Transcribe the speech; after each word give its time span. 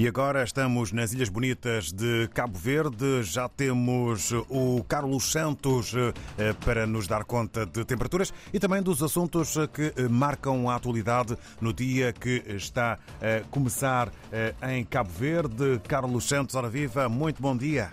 E 0.00 0.08
agora 0.08 0.42
estamos 0.42 0.92
nas 0.92 1.12
Ilhas 1.12 1.28
Bonitas 1.28 1.92
de 1.92 2.26
Cabo 2.32 2.56
Verde. 2.56 3.22
Já 3.22 3.50
temos 3.50 4.32
o 4.48 4.82
Carlos 4.88 5.30
Santos 5.30 5.92
eh, 5.94 6.54
para 6.64 6.86
nos 6.86 7.06
dar 7.06 7.22
conta 7.24 7.66
de 7.66 7.84
temperaturas 7.84 8.32
e 8.50 8.58
também 8.58 8.82
dos 8.82 9.02
assuntos 9.02 9.58
que 9.74 9.92
marcam 10.08 10.70
a 10.70 10.76
atualidade 10.76 11.36
no 11.60 11.70
dia 11.70 12.14
que 12.14 12.42
está 12.48 12.98
a 13.20 13.46
começar 13.50 14.10
eh, 14.32 14.54
em 14.70 14.86
Cabo 14.86 15.10
Verde. 15.10 15.78
Carlos 15.86 16.26
Santos, 16.26 16.54
ora 16.54 16.70
viva, 16.70 17.06
muito 17.06 17.42
bom 17.42 17.54
dia. 17.54 17.90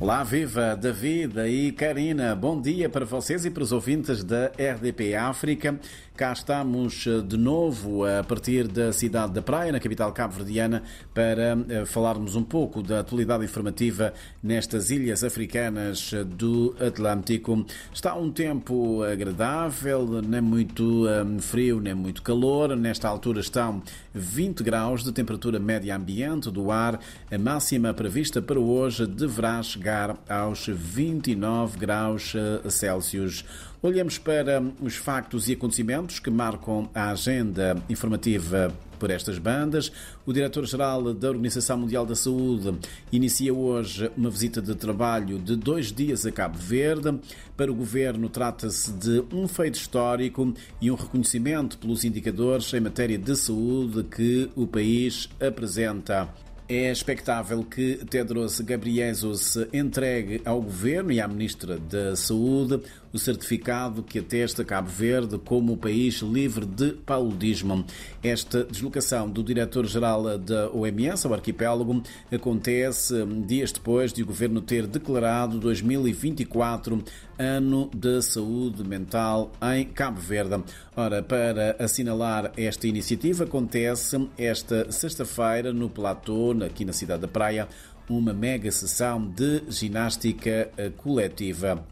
Olá, 0.00 0.22
viva 0.22 0.76
David 0.76 1.40
e 1.48 1.72
Karina. 1.72 2.32
Bom 2.36 2.60
dia 2.60 2.88
para 2.88 3.04
vocês 3.04 3.44
e 3.44 3.50
para 3.50 3.64
os 3.64 3.72
ouvintes 3.72 4.22
da 4.22 4.46
RDP 4.56 5.16
África. 5.16 5.76
Cá 6.16 6.32
estamos 6.32 7.04
eh, 7.06 7.20
de 7.20 7.36
novo 7.36 8.04
a 8.04 8.24
partir 8.24 8.66
da 8.66 8.92
cidade 8.92 9.32
da 9.32 9.42
Praia, 9.42 9.70
na 9.70 9.78
capital 9.78 10.12
cabo-verdiana, 10.12 10.82
para 11.14 11.56
eh, 11.68 11.84
falarmos 11.84 12.36
um 12.36 12.42
pouco 12.42 12.82
da 12.82 13.00
atualidade 13.00 13.44
informativa 13.44 14.12
nestas 14.42 14.90
ilhas 14.90 15.22
africanas 15.22 16.12
eh, 16.12 16.22
do 16.22 16.76
Atlântico. 16.80 17.64
Está 17.92 18.14
um 18.14 18.30
tempo 18.30 19.02
agradável, 19.02 20.22
nem 20.22 20.40
muito 20.40 21.06
frio, 21.40 21.80
nem 21.80 21.94
muito 21.94 22.22
calor. 22.22 22.76
Nesta 22.76 23.08
altura 23.08 23.40
estão 23.40 23.82
20 24.12 24.62
graus 24.62 25.04
de 25.04 25.12
temperatura 25.12 25.60
média 25.60 25.94
ambiente 25.94 26.50
do 26.50 26.70
ar. 26.70 26.98
A 27.30 27.38
máxima 27.38 27.94
prevista 27.94 28.42
para 28.42 28.58
hoje 28.58 29.06
deverá 29.06 29.62
chegar 29.62 29.87
aos 30.28 30.66
29 30.66 31.78
graus 31.78 32.32
Celsius. 32.68 33.44
Olhamos 33.80 34.18
para 34.18 34.62
os 34.80 34.96
factos 34.96 35.48
e 35.48 35.52
acontecimentos 35.52 36.18
que 36.18 36.30
marcam 36.30 36.90
a 36.94 37.10
agenda 37.10 37.76
informativa 37.88 38.74
por 38.98 39.10
estas 39.10 39.38
bandas. 39.38 39.90
O 40.26 40.32
diretor-geral 40.32 41.14
da 41.14 41.28
Organização 41.28 41.78
Mundial 41.78 42.04
da 42.04 42.16
Saúde 42.16 42.76
inicia 43.12 43.54
hoje 43.54 44.10
uma 44.16 44.30
visita 44.30 44.60
de 44.60 44.74
trabalho 44.74 45.38
de 45.38 45.56
dois 45.56 45.92
dias 45.92 46.26
a 46.26 46.32
Cabo 46.32 46.58
Verde. 46.58 47.18
Para 47.56 47.70
o 47.70 47.74
governo, 47.74 48.28
trata-se 48.28 48.92
de 48.92 49.24
um 49.32 49.46
feito 49.46 49.76
histórico 49.76 50.52
e 50.80 50.90
um 50.90 50.94
reconhecimento 50.94 51.78
pelos 51.78 52.04
indicadores 52.04 52.72
em 52.74 52.80
matéria 52.80 53.16
de 53.16 53.36
saúde 53.36 54.02
que 54.04 54.50
o 54.56 54.66
país 54.66 55.28
apresenta. 55.40 56.28
É 56.68 56.90
expectável 56.90 57.64
que 57.64 58.04
Tedros 58.10 58.60
Ghebreyesus 58.60 59.56
entregue 59.72 60.42
ao 60.44 60.60
Governo 60.60 61.10
e 61.10 61.18
à 61.18 61.26
Ministra 61.26 61.78
da 61.78 62.14
Saúde 62.14 62.82
o 63.12 63.18
certificado 63.18 64.02
que 64.02 64.18
atesta 64.18 64.64
Cabo 64.64 64.88
Verde 64.88 65.38
como 65.38 65.72
o 65.72 65.76
país 65.76 66.16
livre 66.16 66.66
de 66.66 66.92
paludismo. 66.92 67.84
Esta 68.22 68.64
deslocação 68.64 69.28
do 69.28 69.42
diretor-geral 69.42 70.38
da 70.38 70.70
OMS 70.70 71.26
ao 71.26 71.34
arquipélago 71.34 72.02
acontece 72.32 73.24
dias 73.46 73.72
depois 73.72 74.12
de 74.12 74.22
o 74.22 74.26
Governo 74.26 74.60
ter 74.60 74.86
declarado 74.86 75.58
2024 75.58 77.02
ano 77.38 77.88
da 77.94 78.20
saúde 78.20 78.82
mental 78.82 79.52
em 79.76 79.84
Cabo 79.84 80.20
Verde. 80.20 80.62
Ora, 80.96 81.22
para 81.22 81.76
assinalar 81.78 82.52
esta 82.56 82.88
iniciativa, 82.88 83.44
acontece 83.44 84.28
esta 84.36 84.90
sexta-feira 84.90 85.72
no 85.72 85.88
Platô, 85.88 86.50
aqui 86.64 86.84
na 86.84 86.92
cidade 86.92 87.22
da 87.22 87.28
Praia, 87.28 87.68
uma 88.08 88.32
mega 88.32 88.70
sessão 88.72 89.24
de 89.24 89.62
ginástica 89.68 90.70
coletiva. 90.96 91.84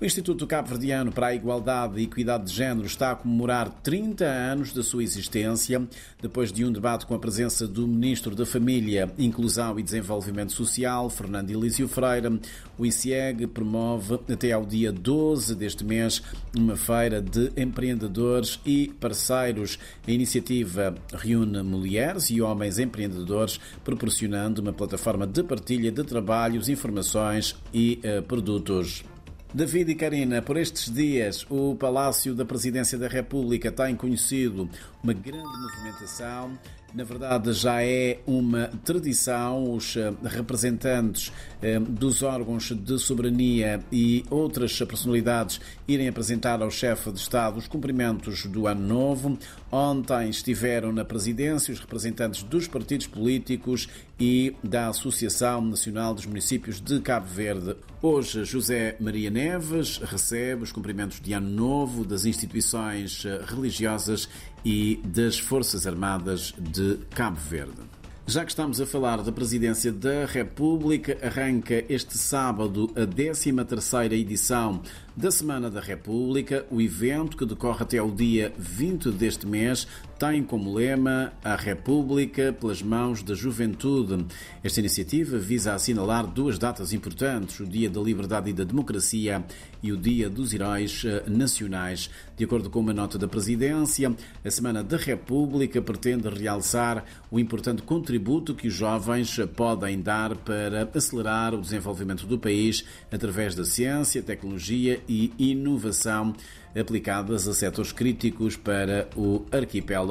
O 0.00 0.04
Instituto 0.04 0.46
Cabo-Verdiano 0.46 1.10
para 1.10 1.26
a 1.26 1.34
Igualdade 1.34 1.98
e 1.98 2.04
Equidade 2.04 2.44
de 2.44 2.52
Género 2.52 2.86
está 2.86 3.10
a 3.10 3.16
comemorar 3.16 3.68
30 3.82 4.24
anos 4.24 4.72
da 4.72 4.80
sua 4.80 5.02
existência, 5.02 5.82
depois 6.22 6.52
de 6.52 6.64
um 6.64 6.70
debate 6.70 7.04
com 7.04 7.16
a 7.16 7.18
presença 7.18 7.66
do 7.66 7.84
Ministro 7.88 8.36
da 8.36 8.46
Família, 8.46 9.10
Inclusão 9.18 9.76
e 9.76 9.82
Desenvolvimento 9.82 10.52
Social, 10.52 11.10
Fernando 11.10 11.50
Elísio 11.50 11.88
Freire. 11.88 12.40
O 12.78 12.86
ICIEG 12.86 13.48
promove 13.48 14.20
até 14.32 14.52
ao 14.52 14.64
dia 14.64 14.92
12 14.92 15.56
deste 15.56 15.84
mês 15.84 16.22
uma 16.56 16.76
feira 16.76 17.20
de 17.20 17.50
empreendedores 17.56 18.60
e 18.64 18.94
parceiros. 19.00 19.80
A 20.06 20.12
iniciativa 20.12 20.94
reúne 21.12 21.60
mulheres 21.64 22.30
e 22.30 22.40
homens 22.40 22.78
empreendedores, 22.78 23.58
proporcionando 23.82 24.62
uma 24.62 24.72
plataforma 24.72 25.26
de 25.26 25.42
partilha 25.42 25.90
de 25.90 26.04
trabalhos, 26.04 26.68
informações 26.68 27.56
e 27.74 28.00
uh, 28.04 28.22
produtos. 28.22 29.02
David 29.52 29.92
e 29.92 29.94
Karina, 29.94 30.42
por 30.42 30.58
estes 30.58 30.92
dias 30.92 31.46
o 31.48 31.74
Palácio 31.74 32.34
da 32.34 32.44
Presidência 32.44 32.98
da 32.98 33.08
República 33.08 33.72
tem 33.72 33.96
conhecido 33.96 34.68
uma 35.02 35.14
grande 35.14 35.58
movimentação 35.58 36.58
na 36.94 37.04
verdade, 37.04 37.52
já 37.52 37.82
é 37.82 38.18
uma 38.26 38.68
tradição 38.82 39.74
os 39.74 39.94
eh, 39.96 40.12
representantes 40.24 41.30
eh, 41.60 41.78
dos 41.78 42.22
órgãos 42.22 42.72
de 42.72 42.98
soberania 42.98 43.80
e 43.92 44.24
outras 44.30 44.76
personalidades 44.78 45.60
irem 45.86 46.08
apresentar 46.08 46.62
ao 46.62 46.70
chefe 46.70 47.12
de 47.12 47.18
Estado 47.18 47.58
os 47.58 47.68
cumprimentos 47.68 48.46
do 48.46 48.66
Ano 48.66 48.86
Novo. 48.86 49.38
Ontem 49.70 50.30
estiveram 50.30 50.90
na 50.90 51.04
presidência 51.04 51.74
os 51.74 51.80
representantes 51.80 52.42
dos 52.42 52.66
partidos 52.66 53.06
políticos 53.06 53.86
e 54.18 54.56
da 54.64 54.88
Associação 54.88 55.60
Nacional 55.60 56.14
dos 56.14 56.24
Municípios 56.24 56.80
de 56.80 57.00
Cabo 57.00 57.26
Verde. 57.26 57.76
Hoje, 58.00 58.44
José 58.44 58.96
Maria 58.98 59.28
Neves 59.28 59.98
recebe 59.98 60.62
os 60.62 60.72
cumprimentos 60.72 61.20
de 61.20 61.32
Ano 61.32 61.50
Novo 61.50 62.04
das 62.04 62.24
instituições 62.24 63.24
eh, 63.26 63.40
religiosas 63.46 64.28
e 64.64 65.00
das 65.04 65.38
Forças 65.38 65.86
Armadas 65.86 66.52
de 66.58 66.77
Cabo 67.10 67.36
Verde. 67.36 67.98
Já 68.30 68.44
que 68.44 68.50
estamos 68.50 68.78
a 68.78 68.84
falar 68.84 69.22
da 69.22 69.32
Presidência 69.32 69.90
da 69.90 70.26
República, 70.26 71.16
arranca 71.26 71.82
este 71.88 72.18
sábado 72.18 72.90
a 72.94 73.06
13ª 73.06 74.12
edição 74.12 74.82
da 75.16 75.30
Semana 75.30 75.70
da 75.70 75.80
República. 75.80 76.66
O 76.70 76.78
evento, 76.78 77.38
que 77.38 77.46
decorre 77.46 77.82
até 77.82 78.02
o 78.02 78.10
dia 78.10 78.52
20 78.58 79.12
deste 79.12 79.46
mês, 79.46 79.88
tem 80.18 80.42
como 80.42 80.74
lema 80.74 81.32
A 81.44 81.54
República 81.54 82.52
pelas 82.52 82.82
mãos 82.82 83.22
da 83.22 83.34
juventude. 83.34 84.26
Esta 84.64 84.80
iniciativa 84.80 85.38
visa 85.38 85.74
assinalar 85.74 86.26
duas 86.26 86.58
datas 86.58 86.92
importantes, 86.92 87.60
o 87.60 87.66
Dia 87.66 87.88
da 87.88 88.00
Liberdade 88.00 88.50
e 88.50 88.52
da 88.52 88.64
Democracia 88.64 89.44
e 89.80 89.92
o 89.92 89.96
Dia 89.96 90.28
dos 90.28 90.52
Heróis 90.52 91.04
eh, 91.04 91.22
Nacionais. 91.28 92.10
De 92.36 92.44
acordo 92.44 92.68
com 92.68 92.80
uma 92.80 92.92
nota 92.92 93.16
da 93.16 93.28
Presidência, 93.28 94.12
a 94.44 94.50
Semana 94.50 94.82
da 94.82 94.96
República 94.96 95.80
pretende 95.80 96.28
realçar 96.28 97.04
o 97.30 97.38
importante 97.38 97.82
contributo 97.82 98.56
que 98.56 98.66
os 98.66 98.74
jovens 98.74 99.38
podem 99.54 100.00
dar 100.00 100.36
para 100.36 100.88
acelerar 100.92 101.54
o 101.54 101.60
desenvolvimento 101.60 102.26
do 102.26 102.40
país 102.40 102.84
através 103.12 103.54
da 103.54 103.64
ciência, 103.64 104.20
tecnologia 104.20 105.00
e 105.08 105.32
inovação 105.38 106.34
aplicadas 106.76 107.48
a 107.48 107.54
setores 107.54 107.92
críticos 107.92 108.56
para 108.56 109.08
o 109.16 109.44
arquipélago. 109.50 110.07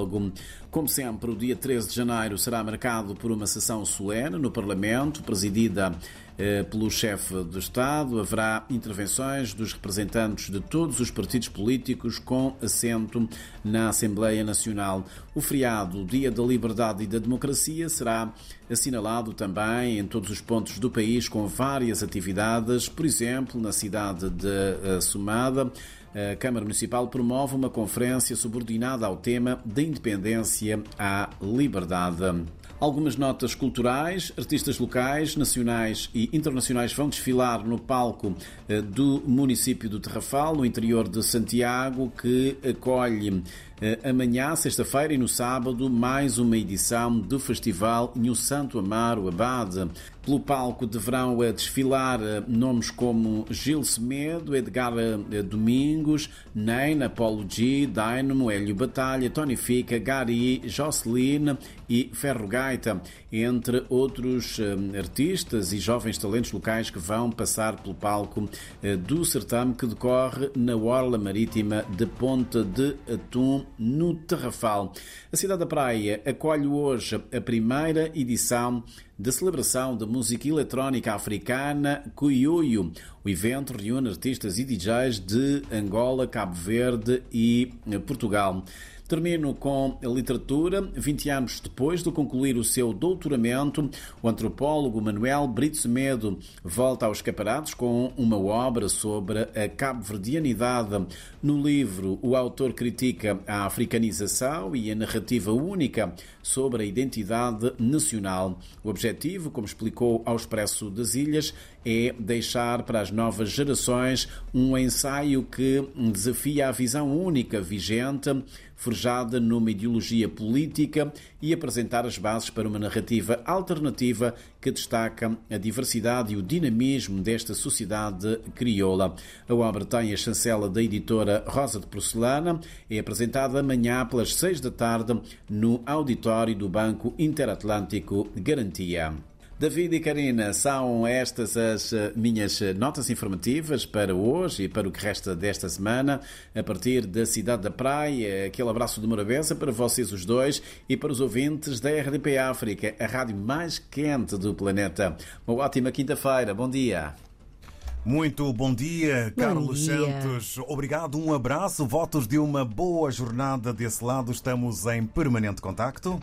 Como 0.69 0.87
sempre, 0.87 1.31
o 1.31 1.35
dia 1.35 1.55
13 1.55 1.89
de 1.89 1.95
janeiro 1.95 2.37
será 2.37 2.63
marcado 2.63 3.15
por 3.15 3.31
uma 3.31 3.47
sessão 3.47 3.85
solene 3.85 4.37
no 4.37 4.51
Parlamento, 4.51 5.23
presidida 5.23 5.95
eh, 6.37 6.61
pelo 6.63 6.91
chefe 6.91 7.33
do 7.43 7.57
Estado. 7.57 8.19
Haverá 8.19 8.63
intervenções 8.69 9.53
dos 9.55 9.73
representantes 9.73 10.51
de 10.51 10.59
todos 10.59 10.99
os 10.99 11.09
partidos 11.09 11.49
políticos 11.49 12.19
com 12.19 12.55
assento 12.61 13.27
na 13.63 13.89
Assembleia 13.89 14.43
Nacional. 14.43 15.03
O 15.33 15.41
feriado, 15.41 16.05
Dia 16.05 16.29
da 16.29 16.43
Liberdade 16.43 17.03
e 17.03 17.07
da 17.07 17.17
Democracia, 17.17 17.89
será 17.89 18.31
assinalado 18.69 19.33
também 19.33 19.97
em 19.97 20.05
todos 20.05 20.29
os 20.29 20.41
pontos 20.41 20.77
do 20.77 20.91
país 20.91 21.27
com 21.27 21.47
várias 21.47 22.03
atividades, 22.03 22.87
por 22.87 23.05
exemplo, 23.05 23.59
na 23.59 23.71
cidade 23.71 24.29
de 24.29 24.47
eh, 24.47 25.01
Sumada 25.01 25.71
a 26.13 26.35
Câmara 26.35 26.63
Municipal 26.63 27.07
promove 27.07 27.55
uma 27.55 27.69
conferência 27.69 28.35
subordinada 28.35 29.05
ao 29.05 29.17
tema 29.17 29.59
da 29.65 29.81
independência 29.81 30.81
à 30.97 31.29
liberdade. 31.41 32.45
Algumas 32.79 33.15
notas 33.15 33.55
culturais, 33.55 34.31
artistas 34.37 34.77
locais, 34.77 35.35
nacionais 35.35 36.11
e 36.13 36.29
internacionais 36.31 36.93
vão 36.93 37.09
desfilar 37.09 37.65
no 37.65 37.79
palco 37.79 38.35
eh, 38.69 38.81
do 38.81 39.23
município 39.25 39.89
do 39.89 39.99
Terrafal, 39.99 40.55
no 40.55 40.63
interior 40.63 41.09
de 41.09 41.23
Santiago, 41.23 42.11
que 42.21 42.55
acolhe 42.63 43.41
amanhã, 44.03 44.55
sexta-feira 44.55 45.13
e 45.13 45.17
no 45.19 45.27
sábado, 45.27 45.87
mais 45.87 46.39
uma 46.39 46.57
edição 46.57 47.19
do 47.19 47.39
Festival 47.39 48.11
New 48.15 48.33
Santo 48.33 48.79
Amaro 48.79 49.27
Abade. 49.27 49.87
Pelo 50.27 50.41
palco 50.41 50.85
deverão 50.85 51.41
eh, 51.41 51.53
desfilar 51.53 52.19
nomes 52.49 52.91
como 52.91 53.45
Gil 53.49 53.81
Semedo, 53.81 54.53
Edgar 54.53 54.91
Domingos, 55.45 56.29
Nein, 56.53 57.01
Apolo 57.01 57.45
G, 57.47 57.85
Dynamo, 57.87 58.51
Hélio 58.51 58.75
Batalha, 58.75 59.29
Tony 59.29 59.55
Fica, 59.55 59.97
Gary, 59.97 60.61
Jocelyn 60.65 61.57
e 61.89 62.09
Ferro 62.11 62.45
Gaita, 62.45 63.01
entre 63.31 63.85
outros 63.87 64.59
eh, 64.59 64.97
artistas 64.97 65.71
e 65.71 65.79
jovens 65.79 66.17
talentos 66.17 66.51
locais 66.51 66.89
que 66.89 66.99
vão 66.99 67.31
passar 67.31 67.77
pelo 67.77 67.95
palco 67.95 68.49
eh, 68.83 68.97
do 68.97 69.23
certame 69.23 69.75
que 69.75 69.85
decorre 69.85 70.51
na 70.57 70.75
Orla 70.75 71.17
Marítima 71.17 71.85
de 71.95 72.05
Ponta 72.05 72.65
de 72.65 72.97
Atum, 73.09 73.65
no 73.77 74.15
Terrafal. 74.15 74.93
A 75.31 75.37
cidade 75.37 75.59
da 75.59 75.65
Praia 75.65 76.21
acolhe 76.25 76.67
hoje 76.67 77.15
a 77.15 77.41
primeira 77.41 78.11
edição 78.13 78.83
da 79.17 79.31
celebração 79.31 79.97
da 79.97 80.05
música 80.05 80.47
eletrónica 80.47 81.13
africana 81.13 82.03
Kuyuyu. 82.15 82.91
O 83.23 83.29
evento 83.29 83.73
reúne 83.73 84.09
artistas 84.09 84.59
e 84.59 84.63
DJs 84.63 85.19
de 85.19 85.63
Angola, 85.71 86.27
Cabo 86.27 86.53
Verde 86.53 87.23
e 87.31 87.71
Portugal. 88.05 88.63
Termino 89.07 89.53
com 89.53 89.97
a 90.03 90.07
literatura. 90.07 90.81
20 90.81 91.29
anos 91.29 91.61
depois 91.61 92.03
de 92.03 92.11
concluir 92.11 92.57
o 92.57 92.63
seu 92.63 92.91
doutoramento, 92.91 93.89
o 94.21 94.27
antropólogo 94.27 95.01
Manuel 95.01 95.47
Brito 95.47 95.77
Semedo 95.77 96.37
volta 96.61 97.05
aos 97.05 97.19
escaparates 97.19 97.73
com 97.73 98.11
uma 98.17 98.37
obra 98.37 98.89
sobre 98.89 99.43
a 99.43 99.69
cabo-verdianidade. 99.69 101.07
No 101.41 101.61
livro, 101.61 102.19
o 102.21 102.35
autor 102.35 102.73
critica 102.73 103.39
a 103.47 103.65
africanização 103.65 104.75
e 104.75 104.91
a 104.91 104.95
narrativa 104.95 105.53
única 105.53 106.13
sobre 106.43 106.83
a 106.83 106.85
identidade 106.85 107.71
nacional. 107.79 108.59
O 108.83 108.89
objetivo, 108.89 109.49
como 109.51 109.65
explicou 109.65 110.21
ao 110.25 110.35
Expresso 110.35 110.89
das 110.89 111.15
Ilhas, 111.15 111.53
é 111.85 112.13
deixar 112.19 112.83
para 112.83 112.99
as 112.99 113.11
novas 113.11 113.49
gerações 113.49 114.27
um 114.53 114.77
ensaio 114.77 115.43
que 115.43 115.87
desafia 116.11 116.67
a 116.67 116.71
visão 116.73 117.17
única 117.17 117.61
vigente, 117.61 118.29
forjada 118.97 119.39
numa 119.39 119.69
ideologia 119.69 120.27
política 120.27 121.13
e 121.39 121.53
apresentar 121.53 122.03
as 122.07 122.17
bases 122.17 122.49
para 122.49 122.67
uma 122.67 122.79
narrativa 122.79 123.39
alternativa 123.45 124.33
que 124.59 124.71
destaca 124.71 125.37
a 125.51 125.57
diversidade 125.57 126.33
e 126.33 126.35
o 126.35 126.41
dinamismo 126.41 127.21
desta 127.21 127.53
sociedade 127.53 128.39
crioula. 128.55 129.15
A 129.47 129.53
obra 129.53 129.85
tem 129.85 130.11
a 130.11 130.17
chancela 130.17 130.67
da 130.67 130.81
editora 130.81 131.43
Rosa 131.47 131.79
de 131.79 131.85
Porcelana, 131.85 132.59
é 132.89 132.97
apresentada 132.97 133.59
amanhã 133.59 134.03
pelas 134.03 134.33
seis 134.33 134.59
da 134.59 134.71
tarde 134.71 135.21
no 135.47 135.83
auditório 135.85 136.55
do 136.55 136.67
Banco 136.67 137.13
Interatlântico 137.19 138.27
Garantia. 138.35 139.13
David 139.59 139.95
e 139.95 139.99
Karina, 139.99 140.53
são 140.53 141.07
estas 141.07 141.57
as 141.57 141.91
eh, 141.91 142.13
minhas 142.15 142.61
notas 142.77 143.09
informativas 143.09 143.87
para 143.87 144.13
hoje 144.13 144.65
e 144.65 144.69
para 144.69 144.87
o 144.87 144.91
que 144.91 145.03
resta 145.03 145.35
desta 145.35 145.67
semana, 145.67 146.21
a 146.53 146.61
partir 146.61 147.07
da 147.07 147.25
cidade 147.25 147.63
da 147.63 147.71
Praia. 147.71 148.45
Aquele 148.45 148.69
abraço 148.69 149.01
de 149.01 149.07
Morabeza 149.07 149.55
para 149.55 149.71
vocês 149.71 150.11
os 150.11 150.25
dois 150.25 150.61
e 150.87 150.95
para 150.95 151.11
os 151.11 151.19
ouvintes 151.19 151.79
da 151.79 151.89
RDP 151.89 152.37
África, 152.37 152.93
a 152.99 153.07
rádio 153.07 153.35
mais 153.35 153.79
quente 153.79 154.37
do 154.37 154.53
planeta. 154.53 155.17
Uma 155.47 155.63
ótima 155.63 155.91
quinta-feira. 155.91 156.53
Bom 156.53 156.69
dia. 156.69 157.15
Muito 158.05 158.53
bom 158.53 158.73
dia, 158.73 159.33
bom 159.35 159.41
Carlos 159.41 159.79
dia. 159.79 160.21
Santos. 160.21 160.59
Obrigado, 160.67 161.17
um 161.17 161.33
abraço, 161.33 161.85
votos 161.85 162.27
de 162.27 162.37
uma 162.37 162.63
boa 162.63 163.09
jornada 163.09 163.73
desse 163.73 164.03
lado. 164.03 164.31
Estamos 164.31 164.85
em 164.85 165.03
permanente 165.03 165.61
contacto. 165.61 166.19